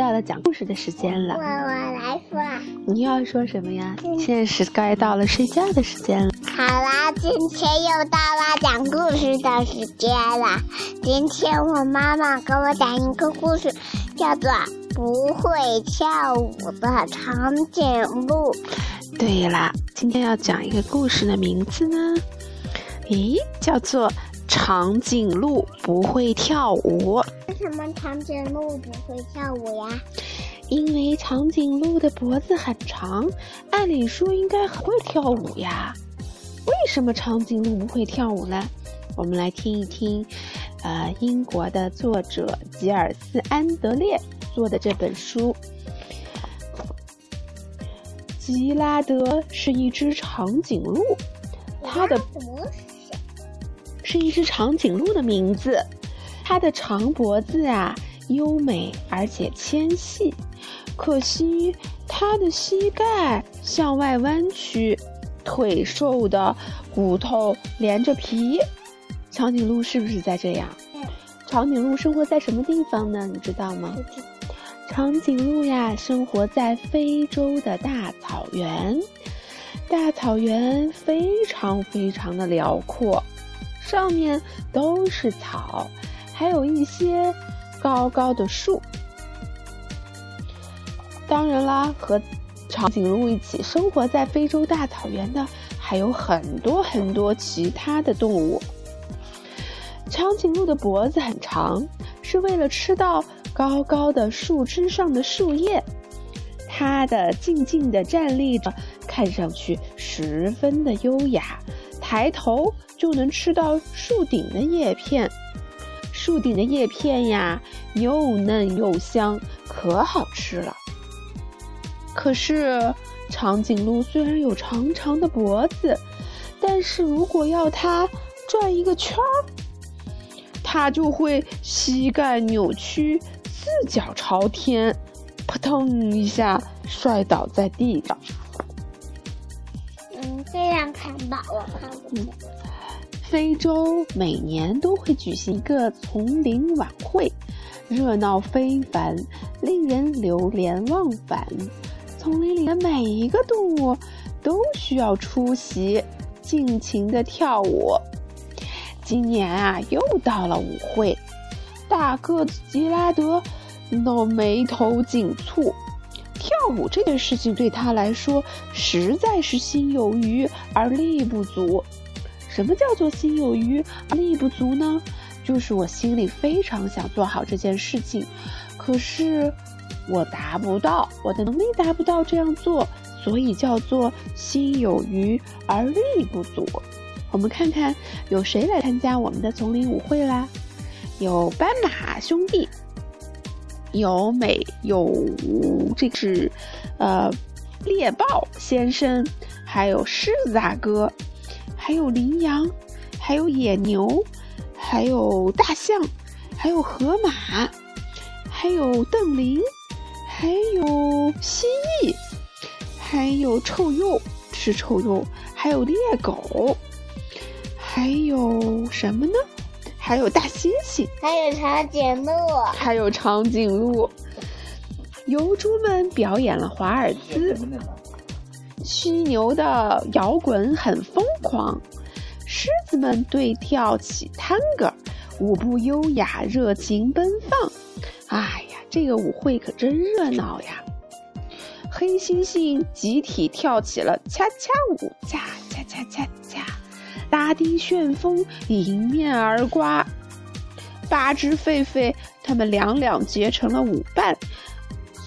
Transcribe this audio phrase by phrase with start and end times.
[0.00, 1.34] 又到了讲故事的时间了。
[1.34, 2.40] 我我来说。
[2.86, 3.94] 你又要说什么呀？
[4.18, 6.32] 现在是该到了睡觉的时间了。
[6.56, 10.58] 好啦，今天又到了讲故事的时间了。
[11.02, 13.70] 今天我妈妈给我讲一个故事，
[14.16, 14.50] 叫做
[14.94, 18.54] 《不会跳舞的长颈鹿》。
[19.18, 22.16] 对啦，今天要讲一个故事的名字呢，
[23.10, 24.10] 咦，叫做。
[24.50, 27.22] 长颈鹿不会跳舞。
[27.46, 30.02] 为什么长颈鹿不会跳舞呀？
[30.68, 33.30] 因为长颈鹿的脖子很长，
[33.70, 35.94] 按理说应该很会跳舞呀。
[36.66, 38.60] 为什么长颈鹿不会跳舞呢？
[39.16, 40.26] 我们来听一听，
[40.82, 44.20] 呃，英国的作者吉尔斯·安德烈
[44.52, 45.54] 做的这本书。
[48.40, 51.04] 吉拉德是一只长颈鹿，
[51.84, 52.20] 它的。
[54.10, 55.78] 是一只长颈鹿的名字，
[56.42, 57.94] 它的长脖子啊
[58.26, 60.34] 优美而且纤细，
[60.96, 61.72] 可惜
[62.08, 64.98] 它的膝盖向外弯曲，
[65.44, 66.56] 腿瘦的
[66.92, 68.58] 骨头连着皮。
[69.30, 70.68] 长颈鹿是不是在这样？
[71.46, 73.30] 长颈鹿生活在什么地方呢？
[73.32, 73.96] 你知道吗？
[74.88, 79.00] 长颈鹿呀，生活在非洲的大草原，
[79.88, 83.22] 大草原非常非常的辽阔。
[83.90, 84.40] 上面
[84.72, 85.90] 都是草，
[86.32, 87.34] 还有一些
[87.82, 88.80] 高高的树。
[91.26, 92.22] 当然啦，和
[92.68, 95.44] 长颈鹿一起生活在非洲大草原的
[95.76, 98.62] 还有很多很多其他的动物。
[100.08, 101.84] 长颈鹿的脖子很长，
[102.22, 105.82] 是为了吃到高高的树枝上的树叶。
[106.68, 108.72] 它的静静的站立着，
[109.08, 111.58] 看上去十分的优雅。
[112.00, 115.26] 抬头就能吃到树顶的叶片，
[116.12, 117.58] 树顶的叶片呀，
[117.94, 120.76] 又嫩又香，可好吃了。
[122.14, 122.94] 可是，
[123.30, 125.98] 长颈鹿虽然有长长的脖子，
[126.60, 128.06] 但是如果要它
[128.46, 129.48] 转一个圈儿，
[130.62, 133.18] 它就会膝盖扭曲，
[133.50, 134.94] 四脚朝天，
[135.46, 138.18] 扑通一下摔倒在地上。
[140.14, 142.26] 嗯这样看吧，我看不见。
[143.30, 147.30] 非洲每年都会举行一个丛林晚会，
[147.86, 149.14] 热闹非凡，
[149.62, 151.46] 令人流连忘返。
[152.18, 153.96] 丛林里的每一个动物
[154.42, 156.02] 都需要出席，
[156.42, 157.92] 尽情的跳舞。
[159.04, 161.16] 今年啊，又到了舞会，
[161.88, 163.40] 大个子吉拉德
[163.90, 165.72] 那眉头紧蹙。
[166.34, 168.42] 跳舞这件事情对他来说
[168.72, 171.84] 实在是心有余而力不足。
[172.60, 175.00] 什么叫做心有余而力不足呢？
[175.42, 178.22] 就是我心里非常想做好这件事情，
[178.76, 179.50] 可是
[180.06, 182.86] 我达不到，我的能力达不到这样做，
[183.24, 186.00] 所以叫做心有余而力
[186.30, 186.66] 不足。
[187.30, 187.96] 我们看看
[188.28, 190.46] 有谁来参加我们的丛林舞会啦？
[191.18, 192.68] 有斑马兄弟。
[193.92, 195.26] 有美有
[195.96, 196.52] 这是，
[196.98, 197.30] 呃，
[197.86, 199.26] 猎豹先生，
[199.64, 201.10] 还有狮子大哥，
[201.90, 202.70] 还有羚羊，
[203.18, 204.24] 还有野牛，
[204.78, 206.00] 还有大象，
[206.56, 207.68] 还有河马，
[208.48, 209.60] 还有瞪羚，
[210.28, 210.46] 还
[210.76, 211.66] 有蜥
[212.00, 212.14] 蜴，
[212.96, 216.76] 还有臭鼬吃臭鼬，还有猎狗，
[217.76, 219.32] 还有什么呢？
[219.98, 222.32] 还有大猩猩，还有长颈鹿，
[222.72, 224.08] 还有长颈鹿。
[225.26, 227.58] 疣猪们表演了华尔兹，
[228.82, 231.80] 犀牛的摇滚很疯狂，
[232.46, 234.92] 狮子们对跳起探戈，
[235.38, 237.72] 舞步优雅，热情奔放。
[238.28, 240.82] 哎呀，这个舞会可真热闹呀！
[241.90, 246.64] 黑猩猩集体跳起了恰恰舞，恰恰恰恰恰。
[247.30, 250.06] 拉丁旋风迎面而刮，
[251.08, 254.36] 八只狒狒，它们两两结成了舞伴。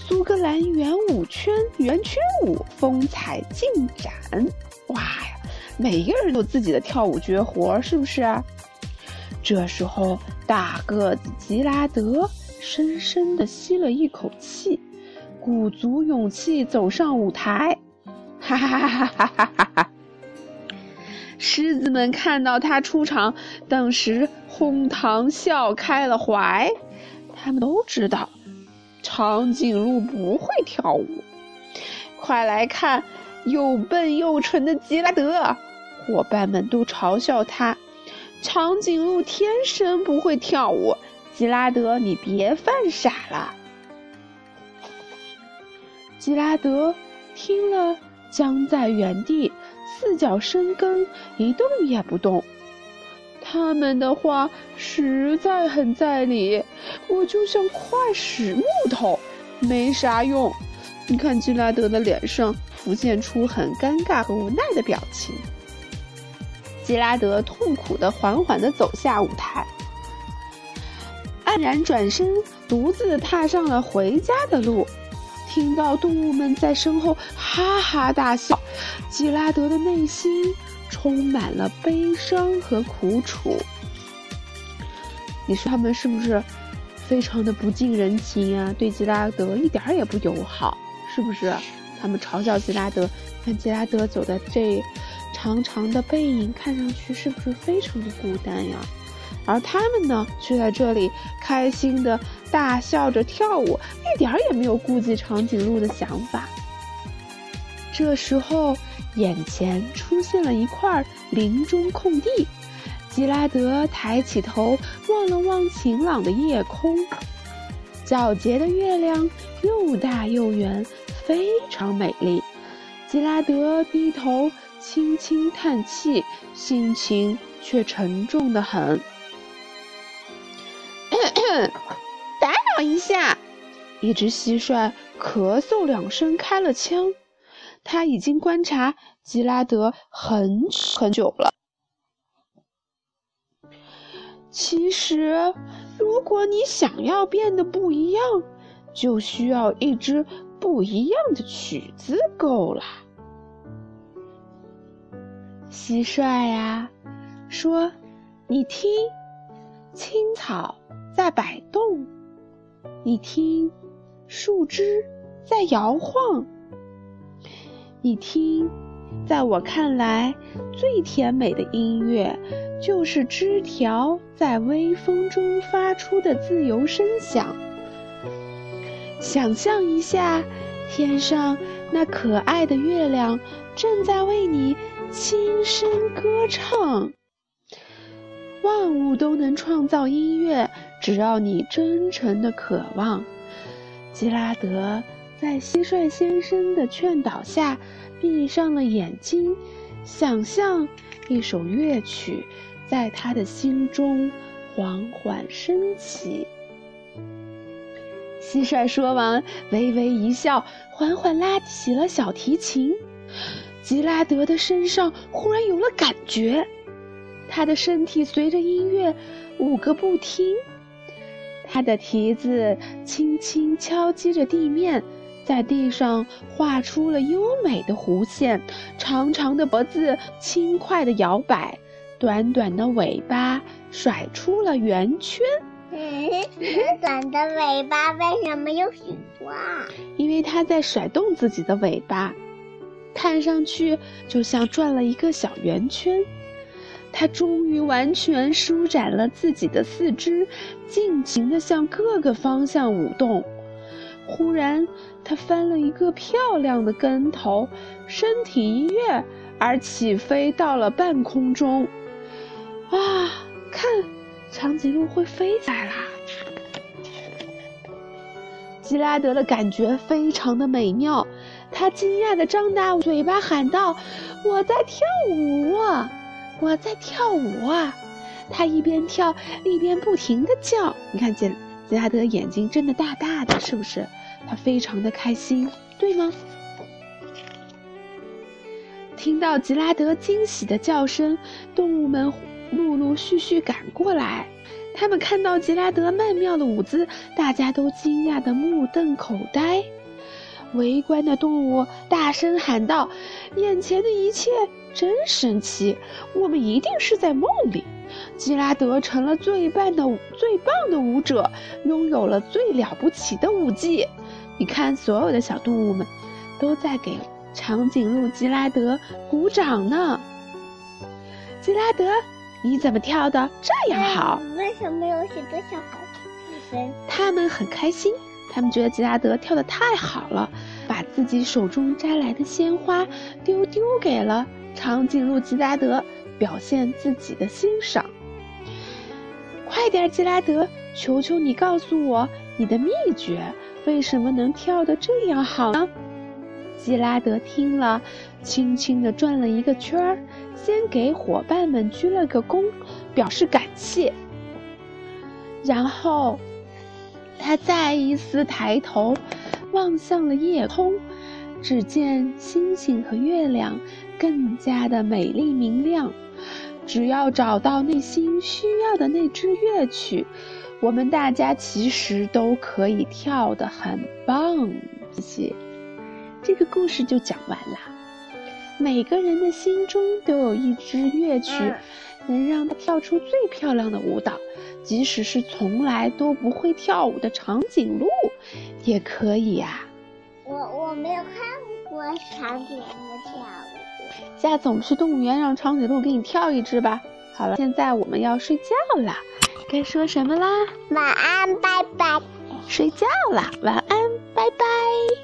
[0.06, 4.14] 苏格兰圆舞圈圆圈舞风采尽展，
[4.88, 5.40] 哇呀，
[5.78, 8.22] 每个人有自己的跳舞绝活，是不是？
[9.42, 12.30] 这时候大个子吉拉德
[12.60, 14.78] 深深的吸了一口气，
[15.40, 17.80] 鼓足勇气走上舞台，
[18.42, 19.90] 哈哈哈哈哈哈哈。
[21.38, 23.34] 狮子们看到他出场，
[23.70, 26.70] 顿时哄堂笑开了怀，
[27.34, 28.30] 他们都知道。
[29.04, 31.24] 长颈鹿不会跳舞。
[32.20, 33.04] 快来看，
[33.46, 35.56] 又笨又蠢的吉拉德！
[36.08, 37.78] 伙伴们都嘲笑他：
[38.42, 40.96] 长颈鹿天生不会跳舞。
[41.36, 43.54] 吉拉德，你别犯傻了。
[46.18, 46.96] 吉拉德
[47.36, 47.98] 听了，
[48.32, 49.52] 僵在原地，
[50.00, 51.06] 四脚生根，
[51.38, 52.44] 一动也不动。
[53.54, 56.64] 他们的话实在很在理，
[57.08, 59.20] 我就像块石木头，
[59.60, 60.52] 没啥用。
[61.06, 65.36] 你看，吉拉德的脸上浮现出很尴尬和无奈的表情。
[66.84, 69.64] 吉拉德痛苦地缓缓地走下舞台，
[71.46, 72.28] 黯然转身，
[72.68, 74.84] 独自踏上了回家的路。
[75.48, 78.60] 听到动物们在身后哈哈大笑，
[79.12, 80.44] 吉拉德的内心
[80.94, 83.58] 充满了悲伤和苦楚。
[85.48, 86.42] 你说他们是不是
[86.96, 88.72] 非常的不近人情啊？
[88.78, 90.78] 对吉拉德一点也不友好，
[91.14, 91.52] 是不是？
[92.00, 93.10] 他们嘲笑吉拉德，
[93.44, 94.80] 看吉拉德走的这
[95.34, 98.78] 长长的背影，看上去是不是非常的孤单呀？
[99.46, 101.10] 而他们呢，却在这里
[101.42, 102.20] 开心的
[102.52, 106.48] 大笑着跳舞，一点儿也没有顾及长颈鹿的想法。
[107.92, 108.78] 这时候，
[109.16, 112.48] 眼前出现了一块林中空地，
[113.10, 114.78] 吉拉德抬起头
[115.10, 116.98] 望了望晴朗的夜空，
[118.06, 119.30] 皎洁的月亮
[119.62, 120.86] 又大又圆，
[121.26, 122.42] 非常美丽。
[123.08, 126.24] 吉拉德低头轻轻叹气，
[126.56, 129.00] 心情却沉重的很。
[132.42, 133.38] 打扰一下，
[134.02, 137.14] 一只蟋蟀咳嗽两声，开了枪。
[137.84, 141.50] 他已经观察吉拉德很很久了。
[144.50, 145.54] 其实，
[145.98, 148.24] 如果你想要变得不一样，
[148.94, 150.26] 就需要一支
[150.60, 152.84] 不一样的曲子够了。
[155.72, 156.90] 蟋蟀呀，
[157.50, 157.92] 说
[158.48, 158.90] ：“你听，
[159.94, 160.76] 青草。”
[161.16, 162.08] 在摆动，
[163.04, 163.72] 你听，
[164.26, 165.06] 树枝
[165.46, 166.44] 在摇晃。
[168.06, 168.70] 你听，
[169.26, 170.36] 在我看来，
[170.74, 172.38] 最甜美的音乐，
[172.82, 177.56] 就是枝条在微风中发出的自由声响。
[179.22, 180.44] 想象一下，
[180.92, 181.58] 天上
[181.94, 183.40] 那可爱的月亮
[183.74, 184.76] 正在为你
[185.10, 187.10] 轻声歌唱。
[188.64, 190.70] 万物都能创造音乐。
[191.02, 193.24] 只要你真诚的渴望，
[194.12, 195.02] 吉拉德
[195.44, 197.78] 在蟋蟀先生的劝导下，
[198.22, 199.54] 闭上了眼睛，
[200.06, 200.88] 想象
[201.28, 202.46] 一首乐曲
[202.88, 204.32] 在他的心中
[204.74, 206.48] 缓缓升起。
[208.40, 212.94] 蟋蟀说完，微微一笑，缓缓拉起了小提琴。
[213.82, 216.66] 吉拉德的身上忽然有了感觉，
[217.50, 219.14] 他的身体随着音乐
[219.58, 220.56] 舞个不停。
[221.68, 225.04] 他的蹄子轻轻敲击着地面，
[225.46, 226.26] 在地上
[226.56, 228.62] 画出了优美的弧线。
[228.98, 231.78] 长长的脖子轻快地摇摆，
[232.18, 233.62] 短短的尾巴
[233.92, 235.46] 甩出了圆圈。
[237.02, 239.00] 短的尾巴为什么有许
[239.38, 239.52] 多？
[240.18, 242.34] 因为它在甩动自己的尾巴，
[243.14, 246.24] 看上去就像转了一个小圆圈。
[247.16, 250.48] 他终于完全舒展了自己的四肢，
[250.88, 253.44] 尽情地向各个方向舞动。
[254.28, 254.88] 忽然，
[255.24, 257.68] 他翻了一个漂亮的跟头，
[258.08, 259.24] 身体一跃
[259.60, 261.88] 而起飞到了半空中。
[262.90, 264.04] 啊，看，
[264.52, 265.94] 长颈鹿会飞起来啦！
[268.82, 271.26] 吉拉德的感觉非常的美妙，
[271.72, 273.96] 他惊讶地张大嘴巴喊道
[274.46, 275.74] ：“我在跳舞！”
[276.60, 277.94] 我在跳舞啊！
[278.50, 280.96] 他一边跳一边不停的叫。
[281.12, 281.56] 你看，见
[281.94, 284.08] 吉拉德眼睛睁得大大的，是不是？
[284.48, 285.70] 他非常的开心，
[286.00, 286.34] 对吗？
[289.16, 291.38] 听到吉拉德惊喜的叫声，
[291.76, 292.34] 动物们
[292.72, 294.48] 陆陆续续赶过来。
[294.96, 297.08] 他们看到吉拉德曼妙的舞姿，
[297.38, 299.84] 大家都惊讶的目瞪口呆。
[300.74, 303.08] 围观的动物大声喊道
[303.56, 304.50] ：“眼前的一切
[304.94, 305.98] 真神奇！
[306.34, 307.84] 我们一定是在梦里。
[308.38, 310.04] 吉拉德成了最棒的
[310.38, 311.50] 最棒的舞者，
[311.86, 314.08] 拥有了最了不起的舞技。
[314.60, 316.06] 你看，所有的小动物们
[316.60, 317.18] 都在给
[317.54, 320.20] 长颈鹿吉拉德鼓掌呢。
[321.60, 322.06] 吉拉德，
[322.64, 324.40] 你怎么跳的这样好？
[324.56, 328.14] 为什么有许多小孩他们很开心。
[328.52, 330.48] 他们觉得吉拉德跳得太好了，
[330.88, 333.08] 把自己手中摘来的鲜花
[333.44, 336.04] 丢丢给了长颈鹿吉拉德，
[336.38, 338.06] 表现自己的欣赏。
[339.66, 342.28] 快点，吉拉德，求求你告诉我
[342.58, 343.42] 你的秘诀，
[343.86, 345.88] 为什么能跳得这样好呢？
[346.78, 348.02] 吉拉德听了，
[348.42, 350.18] 轻轻地转了一个圈儿，
[350.56, 352.66] 先给伙伴们鞠了个躬，
[353.16, 354.14] 表示感谢。
[355.64, 356.38] 然后，
[357.40, 359.16] 他再一次抬头，
[359.72, 360.94] 望向了夜空，
[361.62, 363.80] 只见星星和月亮
[364.20, 366.12] 更加的美丽明亮。
[366.86, 370.26] 只要找到内心需要的那支乐曲，
[370.82, 374.70] 我们大家其实都可以跳得很棒。
[375.12, 375.56] 谢谢，
[376.42, 377.78] 这个故事就讲完了。
[378.80, 381.54] 每个人的心中都有一支乐曲，
[382.28, 384.34] 能让他跳出最漂亮的舞蹈，
[384.84, 388.08] 即使是从来都不会跳舞的长颈鹿，
[388.84, 389.86] 也可以呀。
[390.44, 391.34] 我我没有看
[391.90, 392.04] 过
[392.38, 393.83] 长颈鹿跳舞。
[394.38, 397.02] 下次我们去动物园，让长颈鹿给你跳一支吧。
[397.34, 399.16] 好了，现在我们要睡觉了，
[399.70, 400.48] 该说什么啦？
[400.90, 402.20] 晚安，拜拜。
[402.68, 403.98] 睡觉啦，晚安，
[404.34, 405.23] 拜拜。